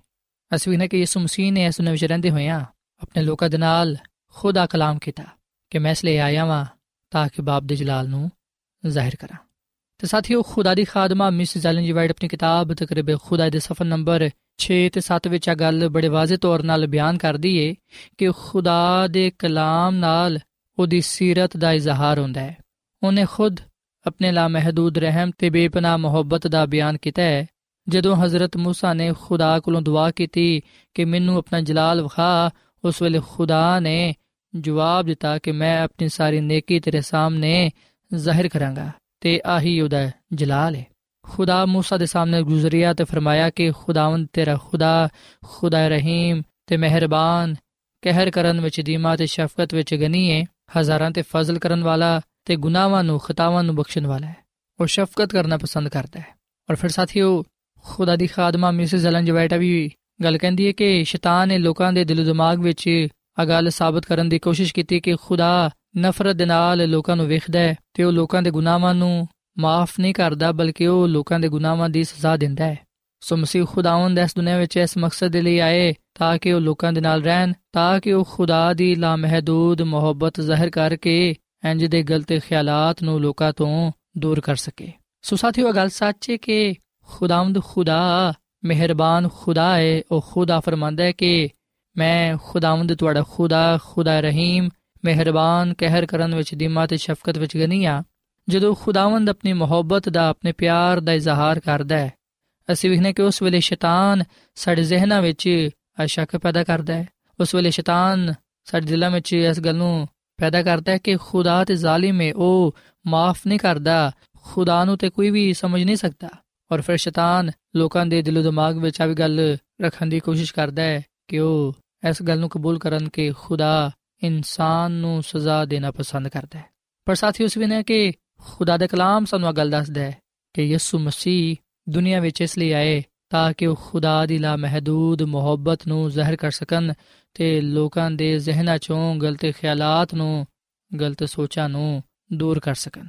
ਅਸੀਂ 0.55 0.71
ਵੀ 0.71 0.77
ਨਾ 0.77 0.87
ਕਿ 0.87 0.97
ਯਿਸੂ 0.97 1.19
ਮਸੀਹ 1.19 1.51
ਨੇ 1.51 1.65
ਇਸ 1.65 1.77
ਦੁਨੀਆ 1.77 1.91
ਵਿੱਚ 1.91 2.05
ਰਹਿੰਦੇ 2.05 2.29
ਹੋਇਆਂ 2.29 2.65
ਆਪਣੇ 3.02 3.22
ਲੋਕਾਂ 3.22 3.50
ਦੇ 3.50 3.58
ਨਾਲ 3.58 3.96
ਖੁਦਾ 4.28 4.66
ਕਲਾਮ 4.66 4.98
ਕੀਤਾ 4.98 5.24
ਕਿ 5.70 5.78
ਮੈਂ 5.78 5.92
ਇਸ 5.92 6.04
ਲਈ 6.04 6.16
ਆਇਆ 6.16 6.44
ਵਾਂ 6.44 6.66
ਤਾਂ 7.10 7.28
ਕਿ 7.28 7.42
ਬਾਪ 7.42 7.62
ਦੇ 7.62 7.76
ਜਲਾਲ 7.76 8.08
ਨੂੰ 8.08 8.30
ਜ਼ਾਹਿਰ 8.86 9.16
ਕਰਾਂ 9.16 9.36
ਤੇ 9.98 10.06
ਸਾਥੀਓ 10.06 10.42
ਖੁਦਾ 10.42 10.74
ਦੀ 10.74 10.84
ਖਾਦਮਾ 10.84 11.30
ਮਿਸ 11.30 11.58
ਜ਼ੈਲਨ 11.58 11.84
ਜੀ 11.84 11.92
ਵਾਈਟ 11.92 12.10
ਆਪਣੀ 12.10 12.28
ਕਿਤਾਬ 12.28 12.74
ਤਕਰੀਬ 12.74 13.16
ਖੁਦਾ 13.18 13.48
ਦੇ 13.48 13.58
ਸਫਰ 13.58 13.84
ਨੰਬਰ 13.84 14.30
6 14.62 14.78
ਤੇ 14.92 15.00
7 15.00 15.28
ਵਿੱਚ 15.28 15.48
ਆ 15.48 15.54
ਗੱਲ 15.54 15.88
ਬੜੇ 15.88 16.08
ਵਾਜ਼ਿਹ 16.08 16.38
ਤੌਰ 16.38 16.62
ਨਾਲ 16.62 16.86
ਬਿਆਨ 16.86 17.18
ਕਰਦੀ 17.18 17.56
ਏ 17.56 17.74
ਕਿ 18.18 18.30
ਖੁਦਾ 18.36 19.06
ਦੇ 19.06 19.30
ਕਲਾਮ 19.38 19.94
ਨਾਲ 19.94 20.38
ਉਹਦੀ 20.78 21.00
ਸੀਰਤ 21.00 21.56
ਦਾ 21.56 21.72
ਇਜ਼ਹਾਰ 21.72 22.18
ਹੁੰਦਾ 22.18 22.40
ਹੈ 22.40 22.56
ਉਹਨੇ 23.02 23.24
ਖੁਦ 23.24 23.60
ਆਪਣੇ 24.06 24.32
ਲਾ 24.32 24.48
ਮਹਦੂਦ 24.48 24.98
ਰਹਿਮ 24.98 25.30
ਤੇ 25.38 25.50
ਬੇਪਨਾਹ 25.50 25.98
ਮੁਹੱਬਤ 25.98 26.46
ਦਾ 26.46 26.66
ਬਿਆਨ 26.66 26.96
ਕੀਤਾ 26.96 27.22
ਹੈ 27.22 27.46
ਜਦੋਂ 27.88 28.16
ਹਜ਼ਰਤ 28.16 28.56
موسی 28.56 28.94
ਨੇ 28.94 29.12
ਖੁਦਾ 29.20 29.60
ਕੋਲੋਂ 29.60 29.82
ਦੁਆ 29.82 30.10
ਕੀਤੀ 30.10 30.62
ਕਿ 30.94 31.04
ਮੈਨੂੰ 31.04 31.38
ਆਪਣਾ 31.38 31.60
ਜਲਾਲ 31.60 32.02
ਵਿਖਾ 32.02 32.50
ਉਸ 32.84 33.02
ਵੇਲੇ 33.02 33.20
ਖੁਦਾ 33.20 33.80
ਨੇ 33.80 34.14
ਜਵਾਬ 34.56 35.06
ਦਿੱਤਾ 35.06 35.38
ਕਿ 35.38 35.52
ਮੈਂ 35.52 35.82
ਆਪਣੀ 35.82 36.08
ਸਾਰੀ 36.08 36.40
ਨੇਕੀ 36.40 36.80
ਤੇਰੇ 36.80 37.00
ਸਾਹਮਣੇ 37.00 37.70
ਜ਼ਾਹਿਰ 38.14 38.48
ਕਰਾਂਗਾ 38.48 38.90
ਤੇ 39.20 39.40
ਆਹੀ 39.46 39.80
ਉਹਦਾ 39.80 40.10
ਜਲਾਲ 40.32 40.76
ਹੈ 40.76 40.84
ਖੁਦਾ 41.24 41.64
موسی 41.64 41.98
ਦੇ 41.98 42.06
ਸਾਹਮਣੇ 42.06 42.42
ਗੁਜ਼ਰਿਆ 42.42 42.94
ਤੇ 42.94 43.04
ਫਰਮਾਇਆ 43.04 43.50
ਕਿ 43.50 43.72
ਖੁਦਾਵੰਦ 43.72 44.28
ਤੇਰਾ 44.32 44.56
ਖੁਦਾ 44.56 45.08
ਖੁਦਾ 45.44 45.88
ਰਹੀਮ 45.88 46.42
ਤੇ 46.66 46.76
ਮਿਹਰਬਾਨ 46.76 47.54
ਕਹਿਰ 48.02 48.30
ਕਰਨ 48.30 48.60
ਵਿੱਚ 48.60 48.80
ਦੀਮਾ 48.80 49.16
ਤੇ 49.16 49.26
ਸ਼ਫਕਤ 49.26 49.74
ਵਿੱਚ 49.74 49.94
ਗਨੀ 49.94 50.30
ਹੈ 50.32 50.44
ਹਜ਼ਾਰਾਂ 50.78 51.10
ਤੇ 51.10 51.22
ਫਜ਼ਲ 51.22 51.58
ਕਰਨ 51.58 51.82
ਵਾਲਾ 51.82 52.20
ਤੇ 52.44 52.56
ਗੁਨਾਹਾਂ 52.56 53.04
ਨੂੰ 53.04 53.18
ਖਤਾਵਾਂ 53.18 53.64
ਨੂੰ 53.64 53.74
ਬਖਸ਼ਣ 53.74 54.06
ਵਾਲਾ 54.06 54.26
ਹੈ 54.26 54.36
ਉਹ 54.80 54.86
ਸ਼ਫਕਤ 54.86 55.32
ਕਰਨਾ 55.32 55.56
ਪਸੰਦ 55.56 55.88
ਕਰਦਾ 55.88 56.20
ਹੈ 56.20 56.26
ਔਰ 56.70 56.76
ਫਿਰ 56.76 56.90
ਸਾਥੀਓ 56.90 57.44
ਖੁਦਾ 57.84 58.16
ਦੀ 58.16 58.26
ਖਾਦਮਾ 58.26 58.70
ਮਿਸਿਸ 58.70 59.06
ਐਲਨ 59.06 59.24
ਜਵਾਈਟਾ 59.24 59.56
ਵੀ 59.56 59.90
ਗੱਲ 60.23 60.37
ਕਹਿੰਦੀ 60.37 60.67
ਹੈ 60.67 60.71
ਕਿ 60.71 61.03
ਸ਼ੈਤਾਨ 61.03 61.47
ਨੇ 61.47 61.57
ਲੋਕਾਂ 61.57 61.93
ਦੇ 61.93 62.03
ਦਿਲ 62.03 62.25
ਦਿਮਾਗ 62.25 62.59
ਵਿੱਚ 62.59 63.07
ਆ 63.39 63.45
ਗੱਲ 63.45 63.69
ਸਾਬਤ 63.69 64.05
ਕਰਨ 64.05 64.29
ਦੀ 64.29 64.39
ਕੋਸ਼ਿਸ਼ 64.39 64.73
ਕੀਤੀ 64.73 64.99
ਕਿ 64.99 65.15
ਖੁਦਾ 65.21 65.69
ਨਫ਼ਰਤ 65.97 66.35
ਦੇ 66.35 66.45
ਨਾਲ 66.45 66.89
ਲੋਕਾਂ 66.89 67.15
ਨੂੰ 67.15 67.27
ਵੇਖਦਾ 67.27 67.59
ਹੈ 67.59 67.75
ਤੇ 67.93 68.03
ਉਹ 68.03 68.11
ਲੋਕਾਂ 68.11 68.41
ਦੇ 68.41 68.51
ਗੁਨਾਹਾਂ 68.51 68.93
ਨੂੰ 68.93 69.27
ਮਾਫ 69.57 69.99
ਨਹੀਂ 69.99 70.13
ਕਰਦਾ, 70.13 70.51
ਬਲਕਿ 70.51 70.87
ਉਹ 70.87 71.07
ਲੋਕਾਂ 71.07 71.39
ਦੇ 71.39 71.49
ਗੁਨਾਹਾਂ 71.49 71.89
ਦੀ 71.89 72.03
ਸਜ਼ਾ 72.03 72.37
ਦਿੰਦਾ 72.37 72.65
ਹੈ। 72.65 72.79
ਸੋ 73.19 73.37
ਮਸੀਹ 73.37 73.65
ਖੁਦਾਵੰਦ 73.65 74.19
ਇਸ 74.19 74.35
ਦੁਨੀਆਂ 74.35 74.59
ਵਿੱਚ 74.59 74.77
ਇਸ 74.77 74.97
ਮਕਸਦ 74.97 75.27
ਦੇ 75.27 75.41
ਲਈ 75.41 75.59
ਆਏ 75.59 75.93
ਤਾਂ 76.15 76.37
ਕਿ 76.37 76.53
ਉਹ 76.53 76.61
ਲੋਕਾਂ 76.61 76.93
ਦੇ 76.93 77.01
ਨਾਲ 77.01 77.21
ਰਹਿਣ, 77.21 77.53
ਤਾਂ 77.73 77.99
ਕਿ 77.99 78.13
ਉਹ 78.13 78.27
ਖੁਦਾ 78.31 78.73
ਦੀ 78.73 78.95
ਲਾਮਹਦੂਦ 78.95 79.81
ਮੁਹੱਬਤ 79.81 80.41
ਜ਼ਾਹਿਰ 80.41 80.69
ਕਰਕੇ 80.69 81.35
ਇੰਜ 81.65 81.85
ਦੇ 81.85 82.03
ਗਲਤ 82.03 82.33
ਖਿਆਲਾਤ 82.33 83.03
ਨੂੰ 83.03 83.21
ਲੋਕਾਂ 83.21 83.53
ਤੋਂ 83.53 83.91
ਦੂਰ 84.17 84.39
ਕਰ 84.39 84.55
ਸਕੇ। 84.55 84.91
ਸੋ 85.21 85.35
ਸਾਥੀਓ 85.35 85.71
ਗੱਲ 85.71 85.89
ਸੱਚ 85.89 86.29
ਹੈ 86.29 86.37
ਕਿ 86.37 86.73
ਖੁਦਾਵੰਦ 87.07 87.63
ਖੁਦਾ 87.63 88.33
ਮਿਹਰਬਾਨ 88.65 89.29
ਖੁਦਾ 89.29 89.75
ਹੈ 89.75 90.01
ਉਹ 90.11 90.25
ਖੁਦਾ 90.31 90.59
ਫਰਮਾਂਦਾ 90.59 91.03
ਹੈ 91.03 91.11
ਕਿ 91.11 91.49
ਮੈਂ 91.97 92.37
ਖੁਦਾਵੰਦ 92.43 92.93
ਤੁਹਾਡਾ 92.93 93.23
ਖੁਦਾ 93.29 93.79
ਖੁਦਾ 93.83 94.19
ਰਹੀਮ, 94.19 94.69
ਮਿਹਰਬਾਨ 95.05 95.73
ਕਹਿਰ 95.73 96.05
ਕਰਨ 96.05 96.35
ਵਿੱਚ, 96.35 96.55
ਦਿਮਾ 96.55 96.85
ਤੇ 96.87 96.97
ਸ਼ਫਕਤ 96.97 97.37
ਵਿੱਚ 97.37 97.57
ਗਨੀ 97.57 97.85
ਆ। 97.85 98.03
ਜਦੋਂ 98.49 98.75
ਖੁਦਾਵੰਦ 98.75 99.29
ਆਪਣੀ 99.29 99.53
ਮੁਹੱਬਤ 99.53 100.09
ਦਾ, 100.09 100.27
ਆਪਣੇ 100.27 100.51
ਪਿਆਰ 100.51 100.99
ਦਾ 100.99 101.13
ਇਜ਼ਹਾਰ 101.13 101.59
ਕਰਦਾ 101.59 101.97
ਹੈ 101.97 102.13
ਅਸੀਂ 102.71 102.89
ਵਿਖਨੇ 102.89 103.13
ਕਿ 103.13 103.21
ਉਸ 103.21 103.41
ਵੇਲੇ 103.41 103.59
ਸ਼ੈਤਾਨ 103.59 104.23
ਸਾਡੇ 104.55 104.83
ਜ਼ਿਹਨਾਂ 104.83 105.21
ਵਿੱਚ 105.21 105.69
ਸ਼ੱਕ 106.05 106.37
ਪੈਦਾ 106.37 106.63
ਕਰਦਾ 106.63 106.93
ਹੈ 106.93 107.07
ਉਸ 107.39 107.55
ਵੇਲੇ 107.55 107.71
ਸ਼ੈਤਾਨ 107.71 108.33
ਸਾਡੇ 108.65 108.85
ਦਿਲਾਂ 108.85 109.11
ਵਿੱਚ 109.11 109.33
ਇਸ 109.33 109.59
ਗੱਲ 109.59 109.75
ਨੂੰ 109.75 110.07
ਪੈਦਾ 110.37 110.63
ਕਰਦਾ 110.63 110.91
ਹੈ 110.91 110.97
ਕਿ 110.97 111.15
ਖੁਦਾ 111.15 111.63
ਤੇ 111.63 111.75
ਜ਼ਾਲਿਮ 111.75 112.21
ਹੈ 112.21 112.33
ਉਹ 112.33 112.75
ਮਾਫ 113.07 113.39
ਨਹੀਂ 113.47 113.59
ਕਰਦਾ, 113.59 114.11
ਖੁਦਾ 114.41 114.83
ਨੂੰ 114.85 114.97
ਤੇ 114.97 115.09
ਕੋਈ 115.09 115.29
ਵੀ 115.29 115.53
ਸਮਝ 115.53 115.83
ਨਹੀਂ 115.83 115.95
ਸਕਦਾ। 115.95 116.29
ਔਰ 116.71 116.81
ਫਿਰ 116.81 116.97
ਸ਼ੈਤਾਨ 116.97 117.51
ਲੋਕਾਂ 117.75 118.05
ਦੇ 118.05 118.21
ਦਿਲੋ 118.21 118.43
ਦਿਮਾਗ 118.43 118.77
ਵਿੱਚ 118.77 119.01
ਆ 119.01 119.05
ਵੀ 119.05 119.13
ਗੱਲ 119.13 119.57
ਰੱਖਣ 119.81 120.05
ਦੀ 120.05 120.19
ਕੋਸ਼ਿਸ਼ 120.19 120.53
ਕਰਦਾ 120.53 120.81
ਹੈ 120.81 121.01
ਕਿ 121.27 121.39
ਉਹ 121.39 121.75
ਇਸ 122.09 122.23
ਗੱਲ 122.23 122.39
ਨੂੰ 122.39 122.49
ਕਬੂਲ 122.49 122.79
ਕਰਨ 122.79 123.09
ਕਿ 123.09 123.31
ਖੁਦਾ 123.31 123.91
ਇਨਸਾਨ 124.23 124.91
ਨੂੰ 124.91 125.23
ਸਜ਼ਾ 125.23 125.65
ਦੇਣਾ 125.65 125.91
ਪਸੰਦ 125.91 126.27
ਕਰਦਾ 126.27 126.59
ਹੈ। 126.59 126.65
ਪਰ 127.05 127.15
ਸਾਥੀ 127.15 127.43
ਉਸ 127.43 127.57
ਵੀ 127.57 127.65
ਨੇ 127.65 127.83
ਕਿ 127.83 128.11
ਖੁਦਾ 128.41 128.77
ਦਾ 128.77 128.87
ਕਲਾਮ 128.87 129.25
ਸਾਨੂੰ 129.25 129.49
ਇਹ 129.49 129.53
ਗੱਲ 129.53 129.69
ਦੱਸਦਾ 129.69 130.01
ਹੈ 130.01 130.17
ਕਿ 130.53 130.63
ਯਿਸੂ 130.63 130.99
ਮਸੀਹ 130.99 131.55
ਦੁਨੀਆ 131.89 132.19
ਵਿੱਚ 132.19 132.41
ਇਸ 132.41 132.57
ਲਈ 132.57 132.71
ਆਏ 132.71 133.03
ਤਾਂ 133.29 133.53
ਕਿ 133.53 133.67
ਉਹ 133.67 133.75
ਖੁਦਾ 133.75 134.25
ਦੀ 134.25 134.37
ਲਾ 134.37 134.55
ਮਹਦੂਦ 134.55 135.21
ਮੁਹੱਬਤ 135.21 135.87
ਨੂੰ 135.87 136.11
ਜ਼ਾਹਿਰ 136.11 136.35
ਕਰ 136.35 136.51
ਸਕਣ 136.51 136.93
ਤੇ 137.33 137.61
ਲੋਕਾਂ 137.61 138.11
ਦੇ 138.11 138.39
ਜ਼ਿਹਨਾਂ 138.39 138.77
ਚੋਂ 138.77 139.15
ਗਲਤ 139.15 139.51
ਖਿਆਲਾਤ 139.51 140.13
ਨੂੰ, 140.13 140.47
ਗਲਤ 140.99 141.23
ਸੋਚਾਂ 141.23 141.69
ਨੂੰ 141.69 142.03
ਦੂਰ 142.33 142.59
ਕਰ 142.59 142.75
ਸਕਣ। 142.75 143.07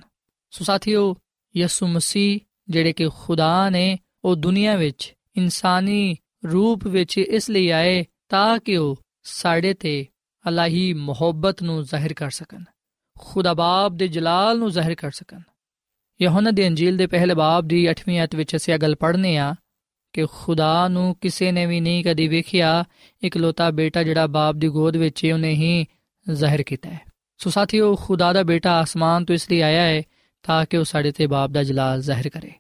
ਸੋ 0.51 0.65
ਸਾਥੀਓ, 0.65 1.17
ਯਿਸੂ 1.57 1.87
ਮਸੀਹ 1.87 2.41
ਜਿਹੜੇ 2.69 2.93
ਕਿ 2.93 3.09
ਖੁਦਾ 3.09 3.71
ਨੇ 3.71 3.99
ਉਹ 4.25 4.37
ਦੁਨੀਆ 4.37 4.77
ਵਿੱਚ 4.77 5.15
ਇਨਸਾਨੀ 5.37 6.17
ਰੂਪ 6.53 6.87
ਵਿੱਚ 6.87 7.19
ਇਸ 7.19 7.51
ਲਈ 7.51 7.71
ਆਏ 7.71 8.05
ਤਾਂ 8.29 8.59
ਕਿ 8.59 8.77
ਉਹ 8.77 8.97
ਸਾਡੇ 9.23 9.75
ਤੇ 9.75 10.07
ਅਲਾਹੀ 10.49 10.93
ਮੁਹੱਬਤ 10.93 11.63
ਨੂੰ 11.63 11.83
ਜ਼ਾਹਿਰ 11.83 12.13
ਕਰ 12.13 12.31
ਸਕਣ, 12.31 12.63
ਖੁਦਾ 13.19 13.55
ਬਾਪ 13.55 13.93
ਦੇ 13.93 14.09
ਜਲਾਲ 14.09 14.59
ਨੂੰ 14.59 14.71
ਜ਼ਾਹਿਰ 14.71 14.95
ਕਰ 14.95 15.11
ਸਕਣ। 15.11 15.41
ਯਹੋਨਾ 16.23 16.51
ਦੀ 16.51 16.67
ਅੰਜੀਲ 16.67 16.97
ਦੇ 16.97 17.07
ਪਹਿਲੇ 17.07 17.35
ਬਾਬ 17.35 17.65
ਦੀ 17.65 17.91
8ਵੀਂ 17.91 18.19
ਆਇਤ 18.19 18.35
ਵਿੱਚ 18.35 18.57
ਅਸੀਂ 18.57 18.75
ਇਹ 18.75 18.79
ਗੱਲ 18.79 18.95
ਪੜ੍ਹਨੇ 18.95 19.37
ਆ 19.37 19.55
ਕਿ 20.13 20.27
ਖੁਦਾ 20.33 20.89
ਨੂੰ 20.89 21.17
ਕਿਸੇ 21.21 21.53
ਨੇ 21.53 21.67
ਵੀ 21.67 21.81
ਨਹੀਂ 21.81 22.05
ਕਦੀ 22.05 22.29
ਵੇਖਿਆ, 22.29 22.85
ਇਕਲੌਤਾ 23.25 23.71
ਬੇਟਾ 23.71 24.03
ਜਿਹੜਾ 24.03 24.27
ਬਾਪ 24.27 24.55
ਦੀ 24.55 24.69
ਗੋਦ 24.69 24.97
ਵਿੱਚ 24.97 25.25
ਹੈ, 25.25 25.35
ਉਹਨੇ 25.35 25.51
ਹੀ 25.51 25.87
ਜ਼ਾਹਿਰ 26.33 26.63
ਕੀਤਾ 26.63 26.91
ਹੈ। 26.91 27.01
ਸੋ 27.39 27.51
ਸਾਥੀਓ, 27.51 27.97
ਖੁਦਾ 27.97 28.33
ਦਾ 28.33 28.43
ਬੇਟਾ 28.43 28.73
ਆਸਮਾਨ 28.73 29.25
ਤੋਂ 29.25 29.35
ਇਸ 29.35 29.51
ਲਈ 29.51 29.61
ਆਇਆ 29.61 29.83
ਹੈ 29.83 30.03
ਤਾਂ 30.45 30.67
ਕਿ 30.71 30.77
ਉਹ 30.77 30.85
ਸਾਡੇ 30.85 31.13
ਤੇ 31.13 31.27
ਬਾਪ 31.27 31.51
ਦਾ 31.51 31.63
ਜਲਾਲ 31.63 32.03
ਜ਼ਾਹਿਰ 32.03 32.29
ਕਰੇ। 32.29 32.53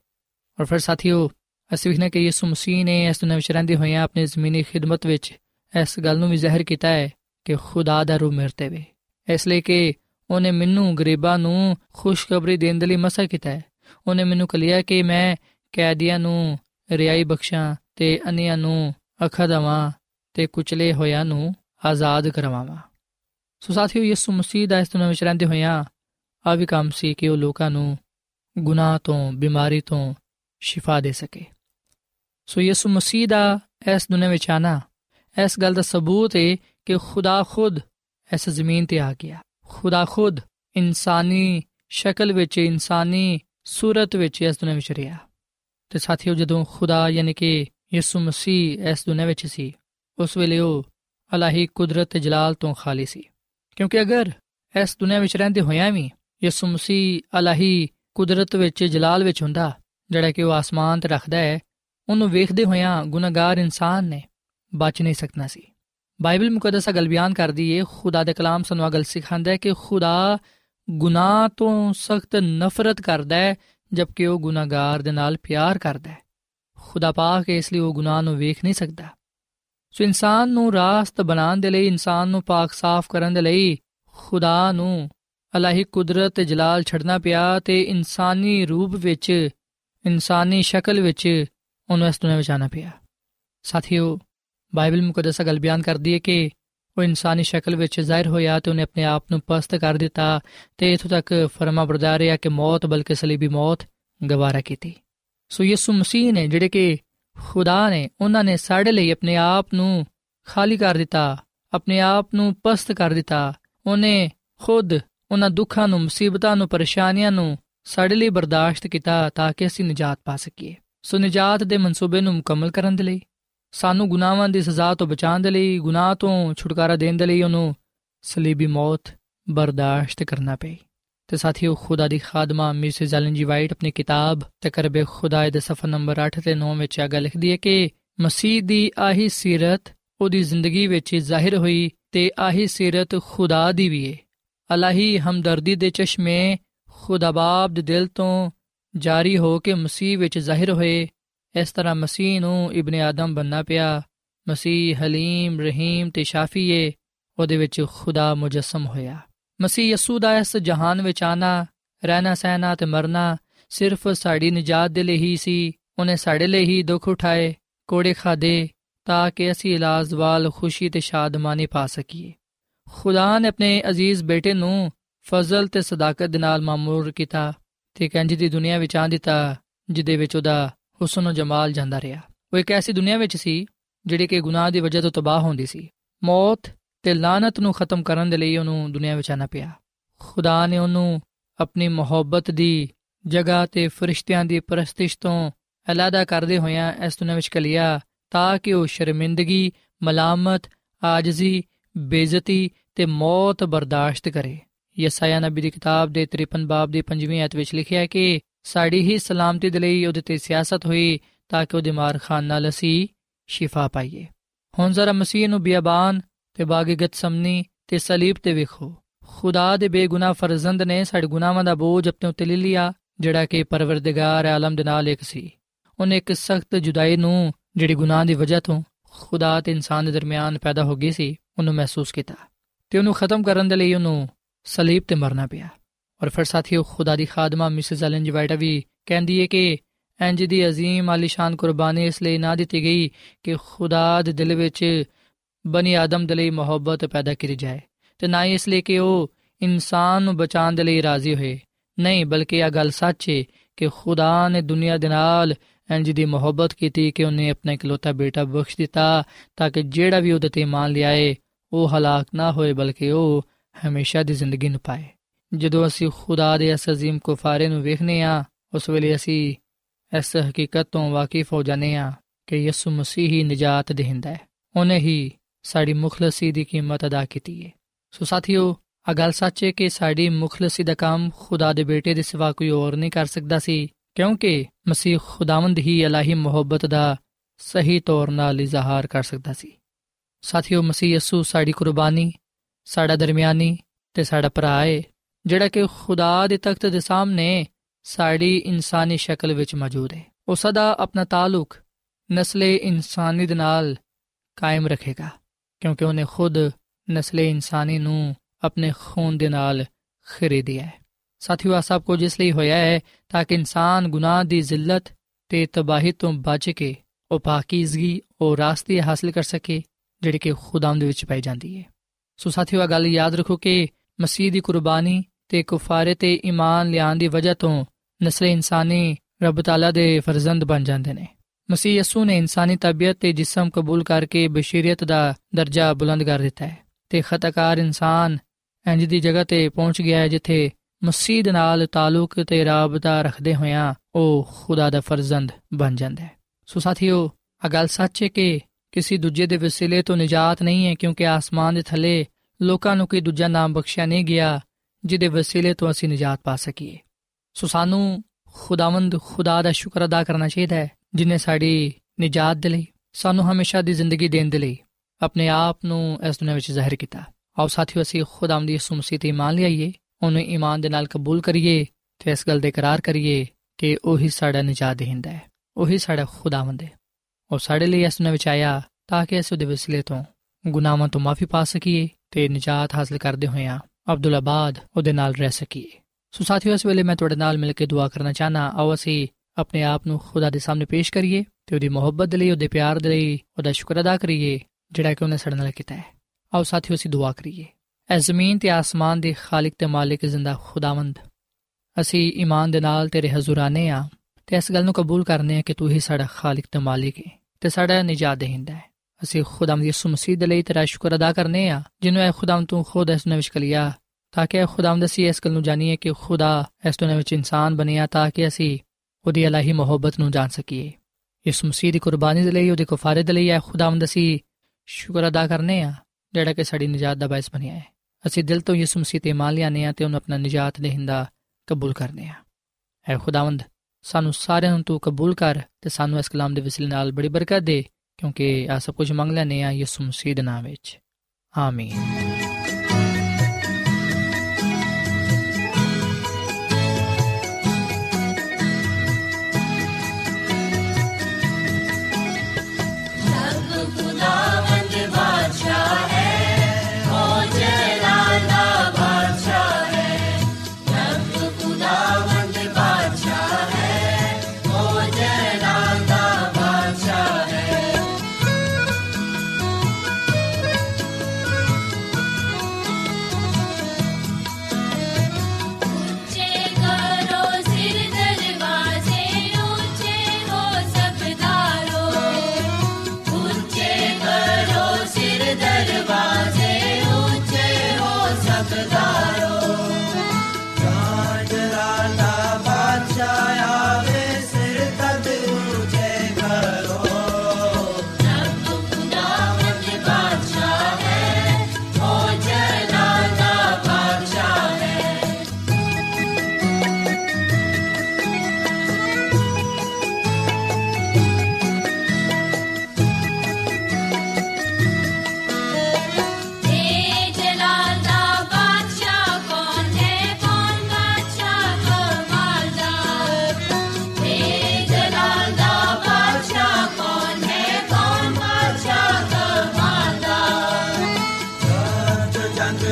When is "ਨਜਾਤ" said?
119.84-120.18, 121.18-121.62, 164.50-164.90, 273.43-273.91, 350.16-350.62, 356.08-356.40, 362.20-362.56, 374.62-374.96, 382.48-382.94, 426.86-427.16, 430.36-430.80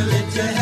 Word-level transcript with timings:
lift 0.07 0.37
a 0.37 0.43
head. 0.43 0.62